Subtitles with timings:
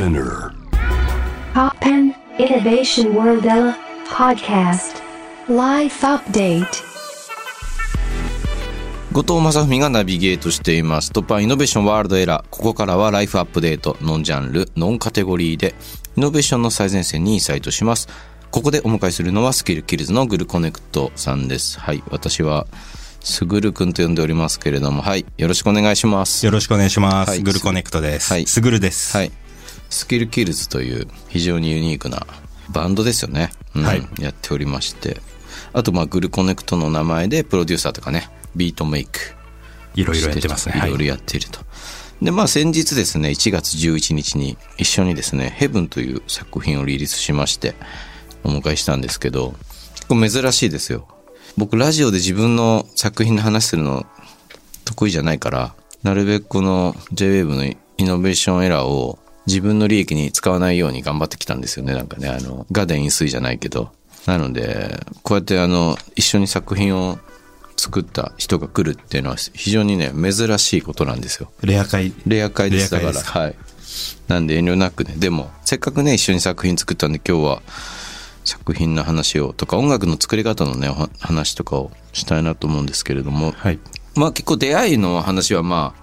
[0.00, 0.54] Spinear.
[1.52, 3.44] Toppan Innovation World
[4.08, 5.02] podcast.
[5.46, 6.64] Life update.
[9.12, 11.12] 後藤正文がナビゲートしています。
[11.12, 12.44] Toppan Innovation World Era。
[12.48, 15.74] ここからは Life Update、ノンジャンル、ノンカテゴリーで、
[16.16, 18.08] イノベーションの最前線にインサイトします。
[18.50, 21.78] ここでお迎えするのは Skillkills の GuruConnect さんです。
[21.78, 22.02] はい。
[22.08, 22.66] 私は、
[23.22, 25.26] すぐるくんと呼んでおりますけれども、はい。
[25.36, 26.46] よろしくお願いします。
[26.46, 27.30] よろしくお願いします。
[27.32, 28.32] はい GuruConnect です。
[28.32, 29.14] はいすぐるです。
[29.14, 29.32] はい。
[29.90, 32.26] スキルキルズという非常にユニークな
[32.70, 33.50] バンドですよね。
[33.74, 35.20] うんはいやっておりまして。
[35.72, 39.18] あと、まあ、グルコネクトの名前でプロデューサーとかね、ビートメイク。
[39.94, 40.78] いろいろやってますね。
[40.78, 41.60] いろいろやっていると。
[42.22, 47.74] で、まあ先日ですね、1月11日に一緒にですね、ヘブンという作品をリリースしまして、
[48.44, 49.54] お迎えしたんですけど、
[49.94, 51.08] 結構珍しいですよ。
[51.56, 54.06] 僕、ラジオで自分の作品の話するの
[54.84, 61.94] 得意じゃないから、なるべくこの JWAVE のイノベーションエラーを自分の利益に使わないように頑張ってきたんですよね。
[61.94, 63.90] なんかね、あの、ガデン飲水じゃないけど。
[64.26, 67.18] なので、こうやってあの、一緒に作品を
[67.76, 71.50] 作った人が来るっていうのは非常にね、珍しいことなんですよ。
[71.62, 72.12] レア会。
[72.26, 72.90] レア会です。
[72.90, 73.56] だから、はい。
[74.28, 75.14] なんで遠慮なくね。
[75.16, 77.62] でも、せっかくね、一緒に作品作ったんで今日は
[78.44, 80.88] 作品の話をとか音楽の作り方のね、
[81.20, 83.78] 話とかをしたいなと思うんですけれども、はい。
[84.14, 86.02] まあ結構出会いの話はまあ、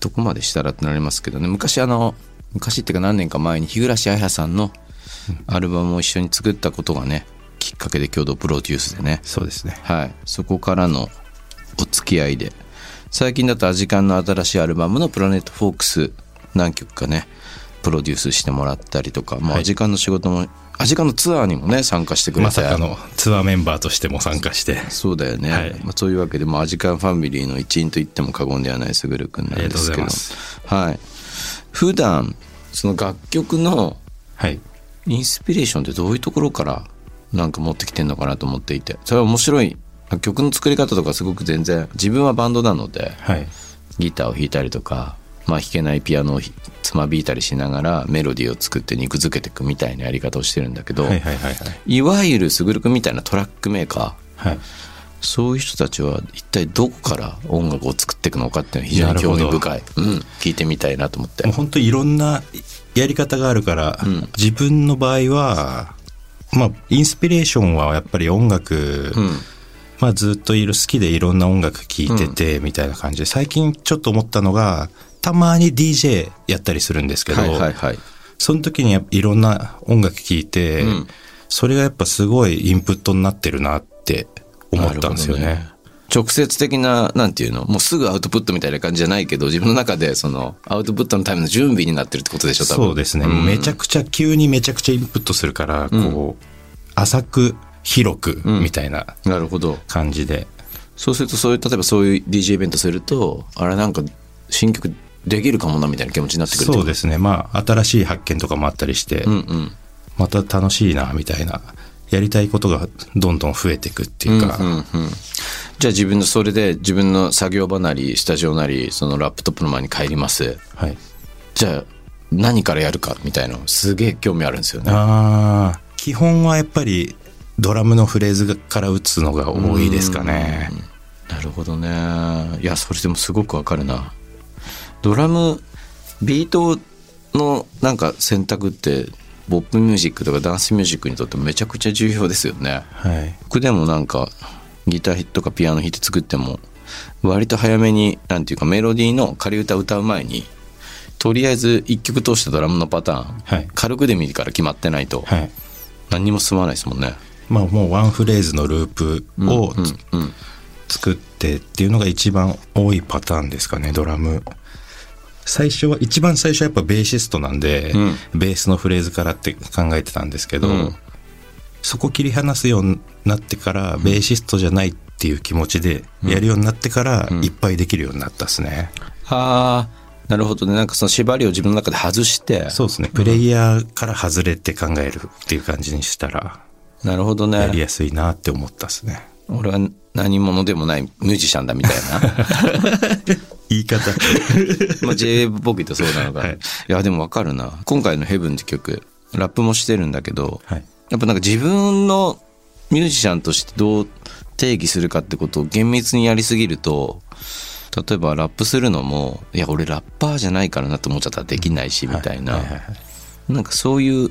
[0.00, 2.14] どこまでしたらってなりますけどね、昔あの、
[2.54, 4.70] 昔っていうか何年か前に日暮彩彩さんの
[5.46, 7.26] アルバムを一緒に作ったことがね、
[7.58, 9.76] きっかけで共同プロデュースでね、そうですね。
[9.82, 10.14] はい。
[10.24, 11.08] そこからの
[11.78, 12.52] お付き合いで。
[13.10, 16.12] 最近だとアジカンの新しいアルバムのプラネットフォークス
[16.54, 17.26] 何曲かね、
[17.82, 20.46] プロデュースしてもらったりとか、まあ、アジカンの仕事も、
[20.78, 22.44] アジカンのツアーにもね、参加してくれて。
[22.44, 24.78] まさかのツアーメンバーとしても参加して。
[24.88, 25.50] そうだよね。
[25.50, 29.68] はいまあ、そういうわけで、まあ、アジカンファミリーの一員と言っても過言ではないすぐるくんなんですけど。
[29.68, 31.00] ありがとうございますはい。
[31.72, 32.36] 普段、
[32.72, 33.96] その楽曲の
[34.36, 34.60] はい。
[35.06, 36.84] インスピレーションってどういうところから
[37.32, 39.76] なんか持ってきてんのかなと思っていてそれは面白い
[40.20, 43.46] 曲の作り方とかすごく全然自分はバンドなのではい。
[43.98, 45.16] ギターを弾いたりとか、
[45.46, 51.96] まあ、弾けないピアノをひつまびいたりしながらメロディーを作って肉付けていくみたいなやり方をしてるんだけど、はいはいはいはい。
[51.96, 54.58] いわゆるすぐるくんみたいなトラックメーカーはい。
[55.22, 60.04] そういう人たちは一体どこから音楽を作っていくのかっていうのは非常に興味深い、うん、
[60.40, 61.44] 聞いてみたいなと思って。
[61.46, 62.42] もう本当いろんな
[62.94, 63.98] やり方があるから、
[64.36, 65.94] 自分の場合は、
[66.52, 69.30] まあ、インスピレーションはやっぱり音楽、うん。
[70.00, 74.90] まあずっといる好きでいろんな音楽聴いててみたいな感じで、最近ちょっと思ったのが、
[75.20, 77.98] たまに DJ やったりするんですけど、はいはいはい。
[78.36, 81.06] その時にいろんな音楽聴いて、うん。
[81.48, 83.91] それがやっぱすごいインプットになってるなって
[84.72, 85.70] 思ったんですよね。
[86.14, 92.86] 直接的な、なんていうのもうすぐアウトプットみたいな感じじゃないけど、自分の中でその、アウトプットのための準備になってるってことでしょ、多分。
[92.88, 96.44] そうですね、んめちゃくちゃ急にめちゃくちゃインプットするから、こう、
[96.94, 99.78] 浅く広くみたいななるほど。
[99.88, 100.46] 感じで、
[100.96, 104.02] そうすると、そういう、例えばそういう DJ イベントすると、あれなんか、
[104.50, 104.94] 新曲
[105.26, 107.16] できるかもな、みたいな気持ちになってくるそうですね。
[107.16, 109.72] まあ、新しい発見とかもあったりして、うんうん。
[110.18, 111.62] また楽しいな、みたいな。
[112.12, 114.84] やりたいことがどんどん増えていくっていうか、うんうん。
[115.78, 120.58] じゃあ自分の、それで自分の作業場なり、スタジオなり、そのラップトップの前に帰ります。
[120.74, 120.96] はい。
[121.54, 121.84] じゃあ、
[122.30, 124.90] 何からやるか、みたいなの、すげえ興味あるんですよね。
[124.92, 127.16] ああ、基本はやっぱり
[127.58, 130.70] ドラムのフレーズから打つのが多いですかね。
[131.28, 131.88] なるほどね。
[132.60, 134.12] いや、それでもすごくわかるな。
[135.00, 135.62] ドラム、
[136.20, 136.78] ビート
[137.34, 139.06] のなんか選択って、
[139.48, 142.82] ポップミュージックとかダンスミュージックにとってめちゃくちゃ重要ですよね。
[142.92, 143.34] はい。
[143.44, 144.28] 僕でもなんか、
[144.86, 146.60] ギターとかピアノ弾いて作っても、
[147.22, 150.44] 割と早めに、なんていうかメロディーの仮歌歌う前に、
[151.18, 155.50] とりあえず一曲通したドラムのパターン、はい軽くでもいいから決まってないと、はい。
[156.10, 157.14] 何にも進まないですもんね。
[157.48, 160.32] まあもうワンフレーズのループをつうんうん。
[160.88, 164.42] 作ってっていうのが一番多いパターンですかね、ドラム。
[165.44, 167.92] 最初は、一番最初はやっぱベーシストなんで、
[168.34, 170.94] ベースのフレーズからって考えてたんですけど、うん
[171.82, 178.90] そこ切り離すようになってから、ベーシストじゃないっていう気持ちでやるようになってから、いっぱいできるようになったですね。
[179.26, 180.74] ああ、なるほどね。
[180.74, 183.10] なんかその縛りを自分の中で外して、そうですね。
[183.12, 186.60] プレイヤーから外れて考えるっていう感じにしたら、
[187.02, 187.58] なるほどね。
[187.58, 189.26] やりやすいなって思ったですね。
[189.56, 189.78] 俺は
[190.14, 192.20] 何者でもないミュージシャンだみたいな。
[193.68, 194.10] 言い方。
[195.06, 196.48] まあ j 言ってそうなのかな。
[196.48, 196.58] はい
[196.88, 197.72] い、や、でもわかるな。
[197.84, 199.02] 今回のヘブンって曲、
[199.32, 200.84] ラップもしてるんだけど、はい。
[201.10, 202.38] やっぱなんか自分の
[202.90, 204.08] ミュージシャンとしてどう
[204.56, 207.22] 定義するかってことを厳密にやりすぎると、
[207.96, 212.64] 例えばラップするのもいや俺ラッパーじゃないからなと思っちゃったらできないしみたいな、はい
[213.48, 214.28] なんかそういう、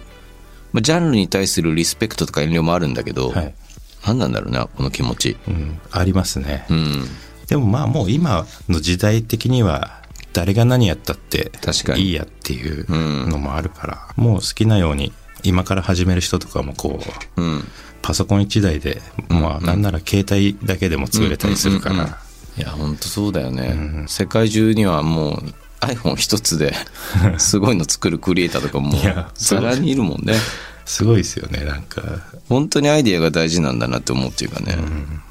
[0.72, 3.54] まあ、ジャンルに対するリスペクトとか遠慮もあるんだけど、はい
[4.06, 5.38] 何なんだろうなこの気持ち。
[5.48, 7.06] うん、ありますね、うん。
[7.48, 10.02] でもまあもう今の時代的には
[10.34, 12.04] 誰が何やったって確かに。
[12.04, 12.86] いいやっていう
[13.30, 15.12] のもあるから、もう好きなように
[15.44, 17.00] 今から始める人とかもこ
[17.38, 17.64] ううん。
[18.02, 19.00] パソコン1台で、
[19.30, 22.14] まあなんなら携帯だけでも作れたりするから、うんうんうん。
[22.58, 25.44] いや本当そうだよね、世界中にはもう
[25.82, 26.74] iPhone 一つで
[27.40, 30.36] すごいの作るクリエイターとかもいやざらにいるもんね
[30.86, 32.02] すごいですよねなんか。
[32.50, 34.78] 本当にアイディアが大事なんだなって思うっていうかね、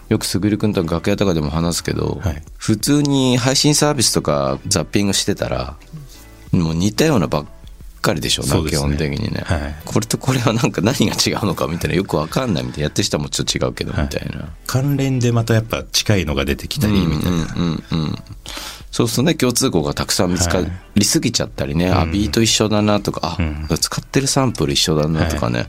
[0.08, 2.43] よくすぐるくんと楽屋とかでも話すけど、はい。
[2.56, 5.76] 普通に配信サービスとかザッピングしてたら
[6.52, 7.47] もう似たようなばっ
[8.00, 8.81] かりでしょうなそうですね。
[8.81, 9.75] 基本的にね、はい。
[9.85, 11.97] これとこれはなんか何が違うのかみたいな。
[11.97, 12.82] よくわかんないみたいな。
[12.85, 18.19] やってる人もちょっと違うけどみたいな、関連でまたやっぱ近いのが出てきたりみたいな、うんうんうん
[18.91, 20.58] そうするとね共通項がたくさん見つか
[20.97, 23.37] りすぎちゃったりね、あビート一緒だなとか。
[23.38, 25.67] あ、使ってるサンプル一緒だなとかね、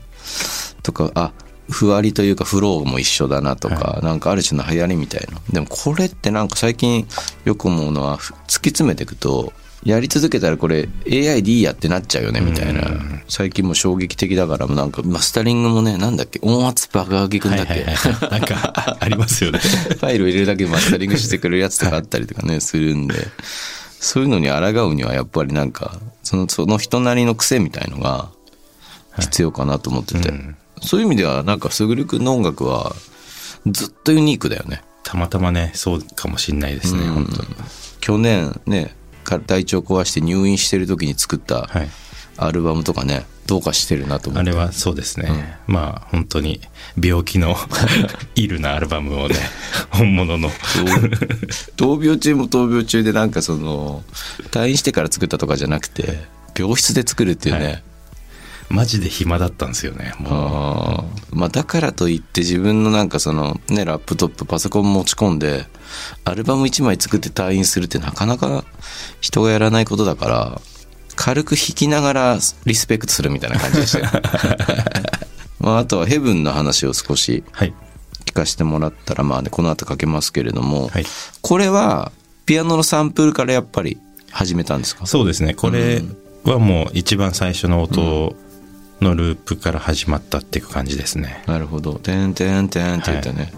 [0.82, 1.32] とかあ
[1.70, 5.40] ふわりというかフローも一緒だなとか、なんかある種の流行りみたいな。
[5.52, 7.06] でもこれってなんか最近
[7.44, 9.52] よく思うのはふ突き詰めていくと
[9.84, 12.82] やり続けたらこれ AI でいいやってなっちゃうよねみたいな、
[13.28, 19.58] 最近もう衝撃的だからもうなんかマスタリングもねなんだっけ音圧爆上げくんだっけ、はいはいはいなんか ありますよね。
[19.58, 23.14] ファイルを入れるだけでマスタリングしてくれるやつとかあったりとかね、するんで、
[24.00, 28.30] そういうのに抗うにはやっぱりなんか、その、その人なりの癖みたいのが
[29.18, 30.32] 必要かなと思ってて、
[30.82, 32.94] そういう意味ではなんか、すぐるくんの音楽は
[33.66, 34.82] ずっとユニークだよね。
[35.04, 37.48] たまたまねそうかもしんないですね、本当に。
[38.00, 38.90] 去年ね、か
[39.22, 41.88] 体調壊して入院してる時に作ったはい。
[42.36, 44.50] アルバムとかね、どうかしてるなと思って。
[44.50, 46.60] あれはそうですね、まあ本当に
[47.00, 47.54] 病気の
[48.34, 49.36] イルなアルバムをね
[49.90, 50.50] 本物の。
[51.76, 54.02] 闘病中も闘病中でなんかその、
[54.50, 56.24] 退院してから作ったとかじゃなくて、
[56.58, 57.82] 病室で作るっていうね、はい
[58.70, 61.36] マジで暇だったんですよねもう。
[61.36, 65.66] まあだからといって自分のなんかそのねラップトップパソコン持ち込んで
[66.24, 68.64] アルバム1枚作って退院するってなかなか
[69.20, 70.60] 人がやらないことだから
[71.16, 74.06] 軽く弾きながらリスペクトするみたいな感じでしたよ。
[75.60, 77.74] まああとはヘブンの話を少しはい。
[78.24, 81.04] 聞かせてもらったらまあねこの後かけますけれども、はい。
[81.42, 82.12] これは
[82.46, 83.98] ピアノのサンプルからやっぱり
[84.30, 85.04] 始めたんですか？
[85.06, 85.52] そうですね。
[85.54, 86.02] これ
[86.44, 88.34] はもう一番最初の音
[89.02, 93.52] のループから始まったっていう感じですね、なるほど「てんてんてん」って言ってね、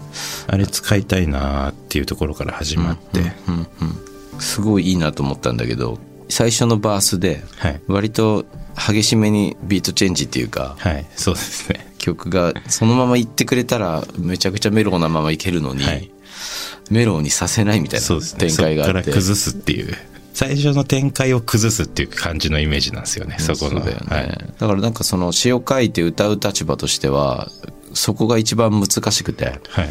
[0.47, 5.99] あれ使いたいなーっていうところから始まって、うんうん、すごいいいなと思ったんだけど
[6.29, 7.81] 最初のバースではい。
[7.87, 8.45] 割と
[8.75, 11.05] 激しめにビートチェンジっていうかはい。
[11.15, 11.93] そうですね。
[11.97, 16.11] 曲がそのままいってくれたらめちゃくちゃメローなままいけるのに、はい。
[16.91, 18.07] メローにさせないみたいな
[18.37, 19.11] 展開があって。
[19.11, 19.95] 崩すっていう
[20.35, 27.47] 最初の展開を崩すっていう感じのイメージなんですよねそこのだよね、はい、だからなんかその詩を書いて歌う立場としては
[27.93, 29.45] そこが一番難しくて。
[29.69, 29.89] はい。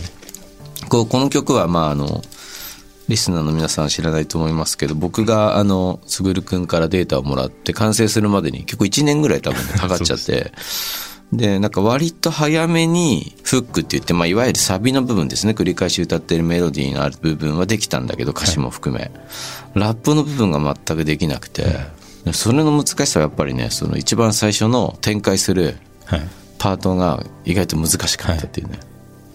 [0.89, 2.23] こうこの曲はまああの
[3.09, 10.53] リスナーの皆さん知らないと思いますけど僕があのすぐるくんからデータをもらって完成するまでに結構1年ぐらい多分かかっちゃって
[11.33, 15.53] でなんか割と早めにフックって言って、まあ、いわゆるサビの部分ですね。
[15.53, 19.11] 繰り返し歌ってるメロディーのある部分はできたんだけど歌詞も含め、
[19.75, 21.65] ラップの部分が全くできなくて、
[22.33, 26.21] それの難しさはやっぱりねその一番最初の展開するはい。
[26.59, 28.79] パートが意外と難しかったっていうね、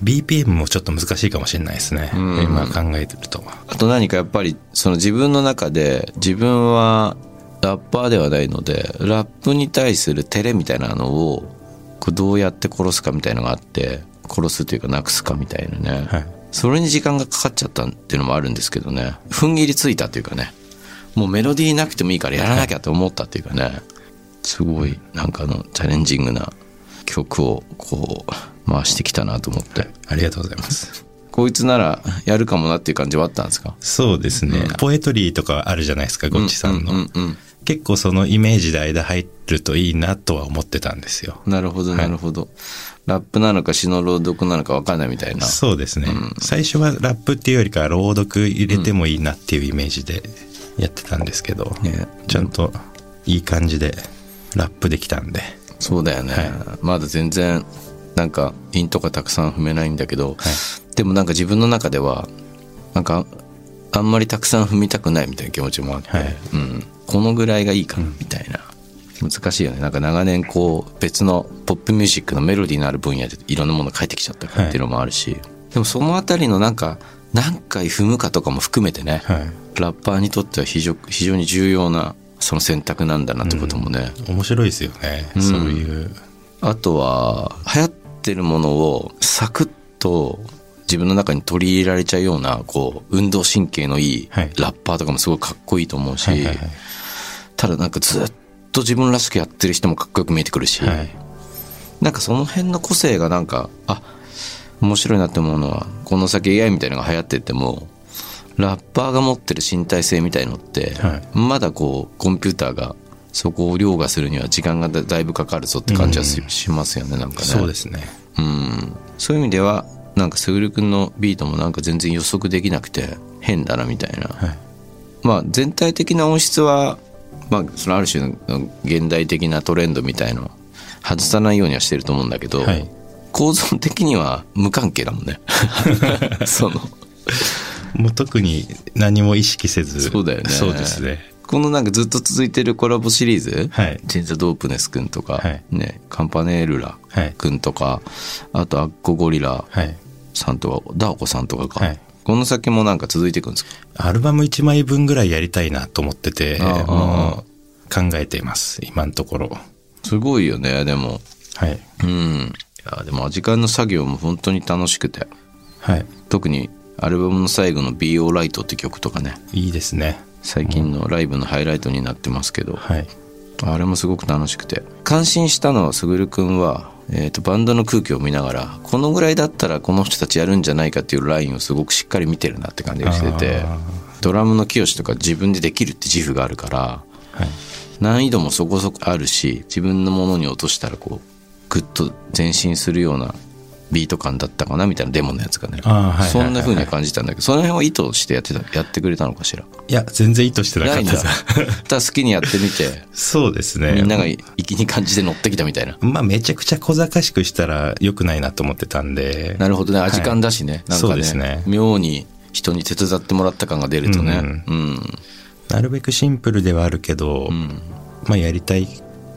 [0.04, 2.44] BPM もちょっと難しいかもしれないですね、ん。
[2.44, 3.44] 今考えてると。
[3.68, 7.18] あと何かやっぱりその自分の中で自分は
[7.62, 11.59] ラッパーではないのでラップに対する照れみたいなのを
[12.10, 16.28] こうどうやって殺すかみたいのがあって殺すというかなくすかみたいなね、はい。
[16.52, 19.14] それに時間がかかっちゃったっていうのもあるんですけどね。
[19.30, 20.52] 踏ん切りついたっていうかね。
[21.16, 23.82] もうメロディーなくてもいいからやらなきゃって思ったっていうかね。
[24.44, 26.52] すごいなんかあのチャレンジングな
[27.06, 29.88] 曲をこう回してきたなと思って。
[30.08, 31.06] ありがとうございます。
[31.32, 33.76] こいつならやるかもなっていう感じはあったんですか？
[33.80, 37.38] そうですね、ポエトリーとかあるじゃないですかゴッチさんの、うんうん
[37.70, 41.40] 結構そのイメージで間入るといいなとは思ってたんですよ。
[41.46, 42.50] なるほどなるほど、
[43.06, 45.46] ラップなのか詩の朗読なのか分かんないみたいな。
[45.46, 46.08] そうですね、
[46.42, 50.24] 最初はラップっていうよりかは朗読入れてもいいなっていうイメージで
[50.80, 52.08] やってたんですけど、ね。
[52.28, 52.74] ちゃんと
[53.28, 53.96] いい感じで
[54.56, 55.44] ラップできたんで。
[55.78, 57.64] そうだよね、はまだ全然
[58.16, 60.38] なんか韻とかたくさん踏めないんだけど、
[60.96, 62.28] でもなんか自分の中では
[62.96, 63.28] なんか
[63.92, 66.36] あんまりたくさん踏みたくないみたいな気持ちもあって、はい。
[66.54, 68.60] うん、このぐらいがいいかなみたいな、
[69.22, 69.80] 難しいよね。
[69.80, 75.38] なんか長年こう別のポップミュージックのメロディーのある分野でいろんなものを書いてきちゃったっていうのもあるし、
[75.72, 76.98] でもそのあたりのなんか
[77.34, 79.52] 何回踏むかとかも含めてね、はい。
[79.80, 85.42] ラッパーにとっては非常非常に重要なその選択なんだなってこともね、面白いですよね、ん。
[85.42, 86.12] そういう。
[86.62, 89.70] あとは流行ってるものをサクッ
[90.00, 90.40] と
[90.90, 94.52] 自分の中に取り入れられちゃうようなこう運動神経のいいはい。
[94.58, 96.32] ラッパーとかもすごいかっこいいと思うし、
[97.56, 98.32] ただなんかずっ
[98.72, 101.10] と自分らしくやってる人もかっこよく見えてくるし、はい。
[102.02, 104.02] なんかその辺の個性がなんかあ
[104.82, 107.88] 面白いなって思うのはこの先 AI みたいなのが流行ってっても
[108.58, 111.38] ラッパーが持ってる身体性みたいのって、はい。
[111.38, 112.96] まだこうコンピューターが
[113.32, 117.46] そこを凌駕するには時間がだだいぶかかるぞって感じはし,、しますよねなんかね。
[117.46, 118.02] そうですね。
[118.38, 118.96] うん。
[119.18, 124.58] そういう意味ではなんかすぐるくんのビートもなんか全然予測できなくて変だなみたいな、はい。
[125.24, 126.98] まあ全体的な音質は
[127.50, 128.38] まあそのある種の
[128.84, 130.52] 現代的なトレンドみたいの
[131.04, 132.90] 外さないようにはしてると思うんだけど、はい。
[133.32, 135.40] 構造的には無関係だもんね。
[136.46, 136.82] その。
[137.94, 140.10] もう特に何も意識せず。
[140.10, 140.50] そうだよね。
[140.50, 144.00] そうですねこのなんかずっと続いてるコラボシリーズ、はい。
[144.06, 145.64] ジェンザ・ドープネスくんとか、はい。
[145.72, 148.04] ね、カンパネルラはいくんとか、
[148.54, 149.98] あとアッコゴリラはい。
[150.36, 152.00] さんとかダーコさんとかか、はい。
[152.24, 153.72] この先もなんか続いていくんですか？
[153.96, 157.44] アルバム1枚分ぐらいやりたいなと思ってて考
[158.14, 159.58] えています今のところ。
[160.04, 161.20] すごいよねでも。
[161.56, 161.80] はい。
[162.04, 162.10] うん。
[162.10, 162.52] い
[162.86, 165.26] やでもアジカンの作業も本当に楽しくて。
[165.80, 166.06] はい。
[166.30, 169.34] 特にアルバムの最後の「Be Alright」って曲とかね。
[169.52, 173.08] いいですね最近のライブのハイライトになってますけど、はい。
[173.64, 174.84] あれもすごく楽しくて。
[175.04, 183.80] 感心したのはすぐるくんは、えー、とバンドの空気を見ながらこのぐらいだったらこの人たちやるんじゃないかっていうラインをすごくしっかり見てるなって感じがしててあ
[184.22, 186.78] ドラムの清とか自分でできるって自負があるから
[187.32, 187.48] はい。
[188.00, 191.22] 難易度もそこそこあるし自分のものに落としたらこう
[191.70, 193.34] グッと前進するような
[193.92, 195.82] ビート感だったかなみたいなデモのやつがね。
[196.32, 199.66] そんな風には感じたんだけどその辺は意図してやってたやってくれたのかしら？
[199.88, 201.14] いや全然意図してなかないんだ。
[201.14, 201.84] ったです。
[201.90, 203.94] ただ好きにやってみてそうですね。
[203.94, 205.98] みんなが粋に感じで乗ってきたみたいな。
[206.02, 209.56] まあめちゃくちゃ小賢しくしたら良くないなと思ってたんで。
[209.60, 210.00] なるほどね。
[210.00, 211.64] 味感だしね、なんかねですね。
[211.66, 214.64] 妙に人に手伝ってもらった感が出るとね。
[214.68, 215.00] うん、
[215.70, 217.82] なるべくシンプルではあるけど、ん。
[218.28, 218.88] まあやりたい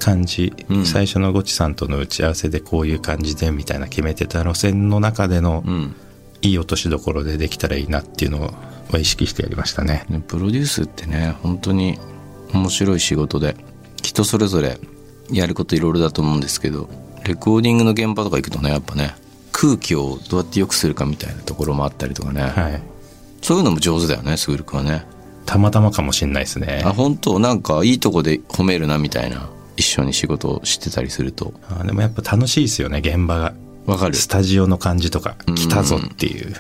[0.05, 5.95] 感じ、うん最初のゴチさんとの打ち合わせでこういう感じでみたいな決めてた路線の中でのうん
[6.43, 10.05] いい落としどころでできたらいいなっていうのは意識してやりましたね。
[10.09, 11.99] ねプロデュースってね本当に
[12.53, 13.57] 面白い仕事で
[14.03, 14.79] 人それぞれ
[15.31, 16.89] やることいろいろだと思うんですけど
[17.25, 19.15] レコーディングの現場とか行くとねやっぱね
[19.53, 22.83] 空気をどうやって良くするかみたいなところもあったりとかね、はい。
[23.41, 25.07] そういうのも上手だよねすぐるくんはね
[25.47, 26.83] たまたまかもしんないですね。
[26.85, 27.39] あ本当？
[27.39, 33.55] なんかいいとこで褒めるなみたいな一緒に仕事をしてたりするとあでもやっぱ楽しいですよね、現場が。
[33.85, 36.55] わかるスタジオの感じとか、来たぞっていう。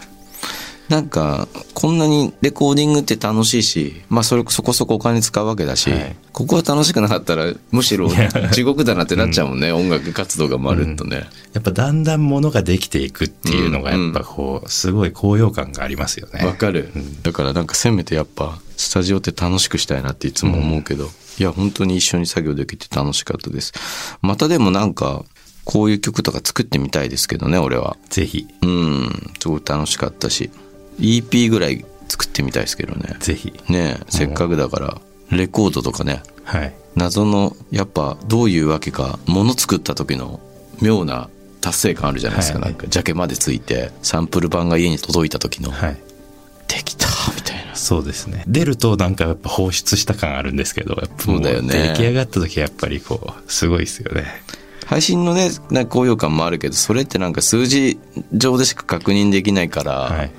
[0.88, 6.16] なんかこんなにレコーディングって楽しいしまあそれそこそこお金使うわけだし、はい。
[6.32, 8.10] ここは楽しくなかったらむしろ
[8.52, 16.44] 地獄だなってなっちゃうもんね、 音楽活動がまるっとね、やっぱだんだんものができていくっていうのがやっぱこう、すごい高揚感がありますよね。
[16.44, 16.90] わかる、
[17.22, 23.72] だからなんかせめてやっぱスタジオって楽しくしたいなっていつも思うけど、いや本当に一緒に作業できて楽しかったです。
[24.20, 25.24] またでもなんか
[25.64, 27.96] こういう曲とか作ってみたいですけどね俺は。
[28.08, 29.32] ぜひ、うん。
[29.38, 30.50] すごい楽しかったし
[30.98, 33.52] EP ぐらい作ってみたいですけどねぜひ。
[33.68, 36.74] ねえせっかくだからレコードとかねはい。
[36.94, 40.40] 謎のやっぱどういうわけか物作った時の
[40.80, 41.30] 妙な
[41.60, 45.96] 達成感あるじゃないですか、はいなんかジャケまでついてサンプル版が家に届いた時の、はい。
[46.68, 48.44] できたみたいなそうですね。
[48.46, 54.26] 出るとなんかやっぱ放出した感あるんですけど、やっぱもそうだよね出来上がった時はやっぱりこう、すごいですよね。
[54.86, 57.98] 配信のねなんか高揚感もあるけどそれってなんか数字
[58.32, 60.30] 上でしか確認できないから、はい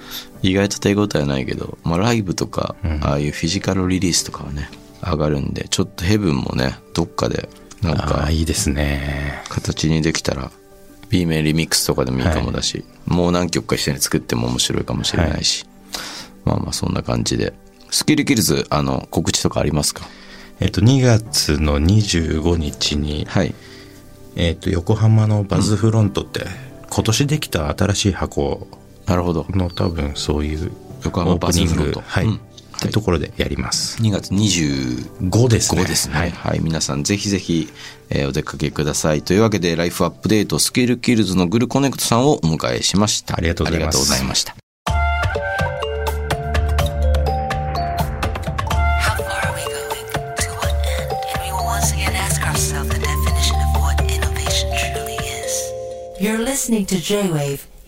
[0.44, 3.00] 意外と手応えないけど、まあ、ライブとか、うん。
[3.04, 4.70] ああいうフィジカルリリースとかはね
[5.02, 7.50] 上がるんでちょっとヘブンもねどっかで
[7.82, 9.42] なんあかあ、いいですね。
[9.50, 10.52] 形にできたら
[11.10, 15.66] B 面リミックスとかでもいいかもだし、もう何曲か一緒に作っても面白いかもしれないし、
[16.46, 17.54] まあまあそんな感じで。
[17.92, 20.06] スキルキルズあの告知とかありますか？
[20.60, 23.54] えっと、2月の25日に、はい。
[24.36, 26.46] えっと、横浜のバズフロントって、
[26.90, 28.68] 今年できた新しい箱
[29.06, 30.72] なるほどの多分そういう
[31.04, 32.40] 横浜オープニング、はい、うん
[32.84, 34.02] ってところでやります。
[34.02, 35.86] 2月25 5ですね。
[35.86, 36.16] ですね。
[36.16, 36.62] ははいい。
[36.62, 37.70] 皆さんぜひぜひ、
[38.10, 39.22] えーお出かけください。
[39.22, 43.38] というわけで、ライフアップデートスキルキルズのグルコネクトさんをお迎えしました。
[43.38, 44.56] ありがとうございますありがとうございました。
[49.00, 50.08] How far are we going?
[50.36, 51.12] To what end?
[51.34, 55.72] And we will once again ask ourselves the definition of what innovation truly is.
[56.20, 57.73] You're listening to J-Wave